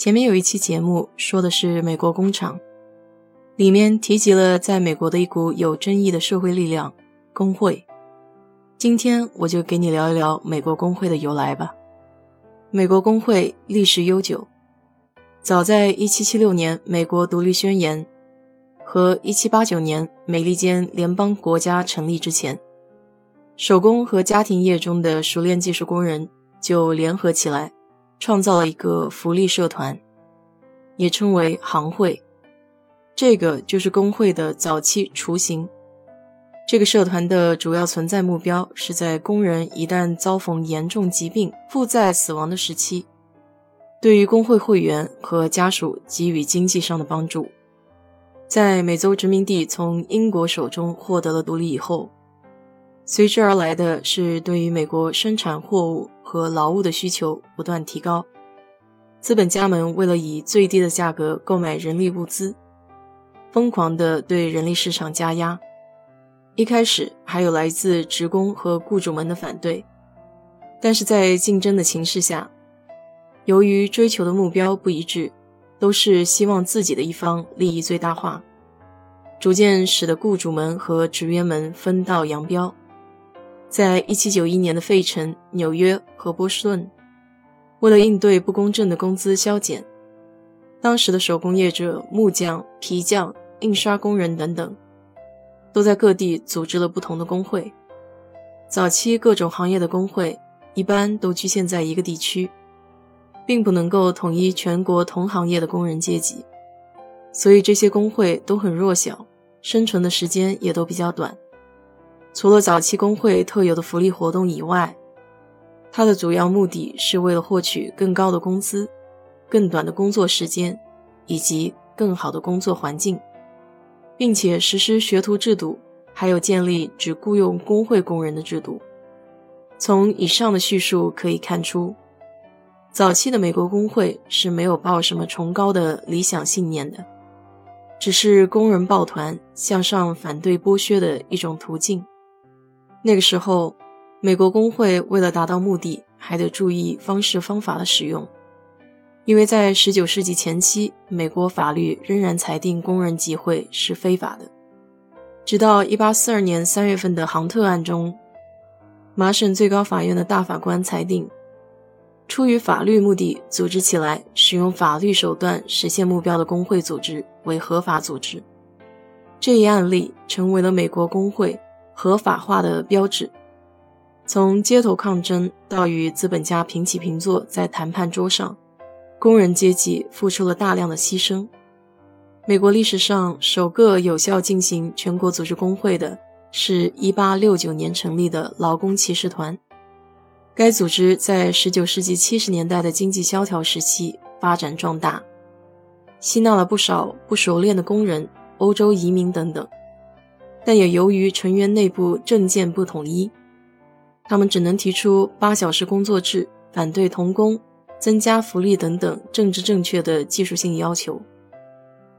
[0.00, 2.58] 前面有一期节目说的是美国工厂，
[3.56, 6.90] 里面提及了在美国的一股有争议的社会力量——
[7.34, 7.84] 工会。
[8.78, 11.74] 今天我就给你聊一聊美国工会的由来吧。
[12.70, 14.48] 美国工会历史悠久，
[15.42, 18.06] 早在1776年美国独立宣言
[18.82, 22.58] 和1789年美利坚联邦国家成立之前，
[23.54, 26.26] 手工和家庭业中的熟练技术工人
[26.58, 27.70] 就联合起来。
[28.20, 29.98] 创造了一个福利社团，
[30.96, 32.22] 也称为行会。
[33.16, 35.68] 这个就是工会的早期雏形。
[36.68, 43.06] 这个社团的主要存在目标是在工人一旦遭逢严重疾病、负债死亡的时期，
[44.00, 47.48] 对于工会会员和家属给予经济上的帮助。
[48.46, 52.10] 在美洲殖民地从英国手中获得了独立以后，
[53.12, 56.08] 随之而来的是对于美国生产货物。
[56.22, 58.24] 和劳务的需求不断提高，
[59.20, 62.54] 资本家们为了以最低的价格购买人力物资，
[63.50, 65.58] 疯狂地对人力市场加压。
[66.54, 69.84] 一开始还有来自职工和雇主们的反对，
[70.80, 72.48] 但是在竞争的情势下，
[73.44, 75.32] 由于追求的目标不一致，
[75.80, 78.40] 都是希望自己的一方利益最大化，
[79.40, 82.72] 逐渐使得雇主们和职员们分道扬镳。
[83.70, 86.90] 在一七九一年的费城、纽约和波士顿，
[87.78, 89.84] 为了应对不公正的工资削减，
[90.80, 94.76] 当时的手工业者、木匠、皮匠、印刷工人等等，
[95.72, 97.72] 都在各地组织了不同的工会。
[98.68, 100.36] 早期各种行业的工会
[100.74, 102.50] 一般都局限在一个地区，
[103.46, 106.44] 并不能够统一全国同行业的工人阶级，
[107.32, 109.24] 所以这些工会都很弱小，
[109.62, 111.36] 生存的时间也都比较短。
[112.32, 114.96] 除了早期工会特有的福利活动以外，
[115.92, 118.88] 它的主要目的是为了获取更高的工资、
[119.48, 120.78] 更短的工作时间
[121.26, 123.18] 以及更好的工作环境，
[124.16, 125.78] 并且实施学徒制度，
[126.14, 128.80] 还有建立只雇佣工会工人的制度。
[129.76, 131.94] 从以上的叙述可以看出，
[132.92, 137.04] 早期的美国工会是没有抱什么崇高的理想信念的，
[137.98, 142.04] 只是工人抱团向上反对剥削的一种途径。
[143.02, 143.74] 那个时候，
[144.20, 148.28] 美国工会为了达到目的，还得注意方式方法的使用，
[149.24, 154.46] 因为在19世纪前期，美国法律仍然裁定工人集会是非法的。
[155.46, 158.14] 直到1842年3月份的杭特案中，
[159.14, 161.26] 麻省最高法院的大法官裁定，
[162.28, 168.42] 出于法律目的组织起来、使用法律手段实现目标的工会组织为合法组织。
[169.40, 171.58] 这一案例成为了美国工会。
[172.02, 173.30] 合法化的标志，
[174.24, 178.56] 从街头抗争到与资本家平起平坐在谈判桌上，
[179.18, 181.46] 工人阶级付出了大量的牺牲。
[182.46, 186.18] 美国历史上首个有效进行全国组织工会的
[186.50, 189.58] 是一八六九年成立的劳工骑士团，
[190.54, 195.22] 该组织在十九世纪七十年代的经济萧条时期发展壮大，
[196.18, 199.68] 吸纳了不少不熟练的工人、欧洲移民等等。
[200.64, 203.30] 但也由于成员内部政见不统一，
[204.24, 207.58] 他们只能提出八小时工作制、反对童工、
[207.98, 211.20] 增加福利等等政治正确的技术性要求，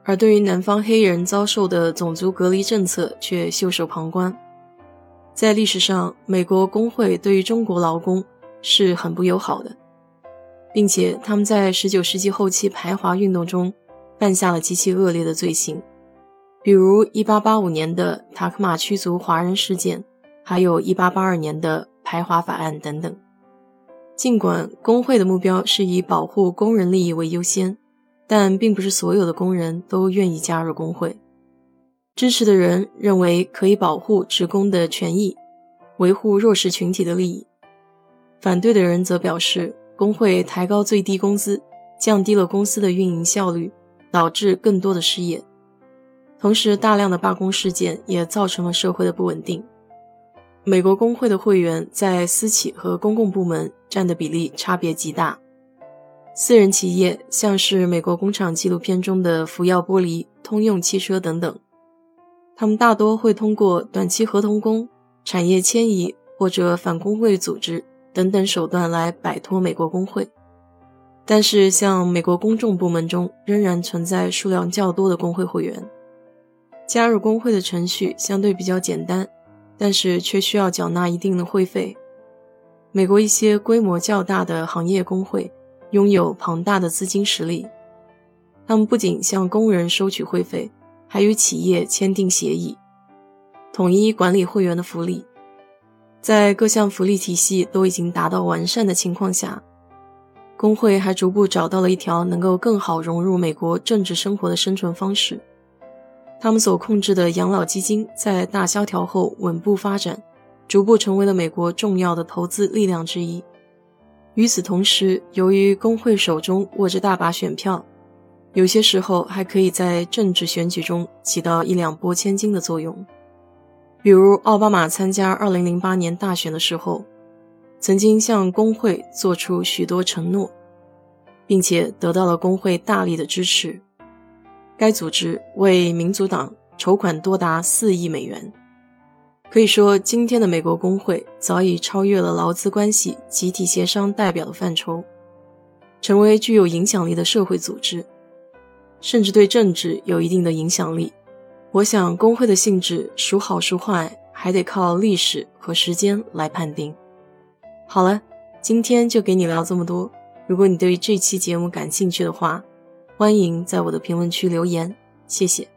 [0.04, 4.36] 而对于南方黑人遭受的种族隔离政策却袖手旁观。
[5.34, 8.24] 在历史上，美国工会对于中国劳工
[8.62, 9.76] 是很不友好的，
[10.74, 13.74] 并且他们在19世纪后期排华运动中
[14.20, 15.82] 犯下了极其恶劣的罪行。
[16.64, 20.04] 比如1885年的塔克马驱逐华人事件，
[20.44, 23.16] 还有一882年的排华法案等等。
[24.16, 27.78] 尽管工会的目标是以保护工人利益为优先，
[28.28, 31.18] 但并不是所有的工人都愿意加入工会。
[32.16, 35.36] 支持的人认为可以保护职工的权益，
[35.98, 37.48] 维护弱势群体的利益；
[38.40, 41.60] 反对的人则表示，工会抬高最低工资，
[42.00, 43.72] 降低了公司的运营效率，
[44.12, 45.42] 导致更多的失业。
[46.42, 49.64] 同时，大量的罢工事件也造成了社会的不稳定。
[50.64, 55.38] 美国工会的会员在私企和公共部门占的比例差别极大。
[56.34, 61.56] 私人企业，像是美国工厂纪录片中的福耀玻璃、通用汽车等等，
[62.56, 64.90] 他们大多会通过短期合同工、
[65.24, 67.84] 产业迁移或者反工会组织
[68.14, 70.28] 等等手段来摆脱美国工会。
[71.24, 75.88] 但是，像美国公众部门中仍然存在数量较多的工会会员，
[76.92, 79.26] 加入工会的程序相对比较简单，
[79.78, 81.96] 但是却需要缴纳一定的会费。
[82.92, 85.50] 美国一些规模较大的行业工会
[85.92, 87.66] 拥有庞大的资金实力，
[88.68, 90.70] 他们不仅向工人收取会费，
[91.08, 92.78] 还与企业签订协议，
[93.72, 95.26] 统一管理会员的福利。
[96.20, 99.64] 在各项福利体系都已经达到完善的情况下。
[100.58, 105.40] 工会还逐步找到了一条能够更好融入美国政治生活的生存方式。
[106.42, 110.22] 他们所控制的养老基金在大萧条后稳步发展，
[110.68, 113.44] 逐步成为了美国重要的投资力量之一。
[114.34, 117.86] 与此同时，由于工会手中握着大把选票，
[118.54, 123.06] 有些时候还可以在政治选举中起到一两拨千金的作用。
[124.02, 127.06] 比如，奥巴马参加2008年大选的时候。
[127.80, 130.52] 曾经向工会做出许多承诺，
[131.48, 133.82] 并且得到了工会大力的支持。
[134.82, 138.52] 该组织为民主党筹款多达四亿美元。
[139.52, 145.04] 可以说，今天的美国工会早已超越了劳资关系、集体协商代表的范畴，
[146.02, 148.04] 成为具有影响力的社会组织，
[149.02, 151.14] 甚至对政治有一定的影响力。
[151.72, 156.92] 我想，工会的性质孰好孰坏，还得靠历史和时间来判定。
[157.88, 158.20] 好了，
[158.64, 160.10] 今天就给你聊这么多。
[160.48, 162.64] 如果你对这期节目感兴趣的话，
[163.22, 164.96] 欢迎在我的评论区留言，
[165.28, 165.68] 谢谢。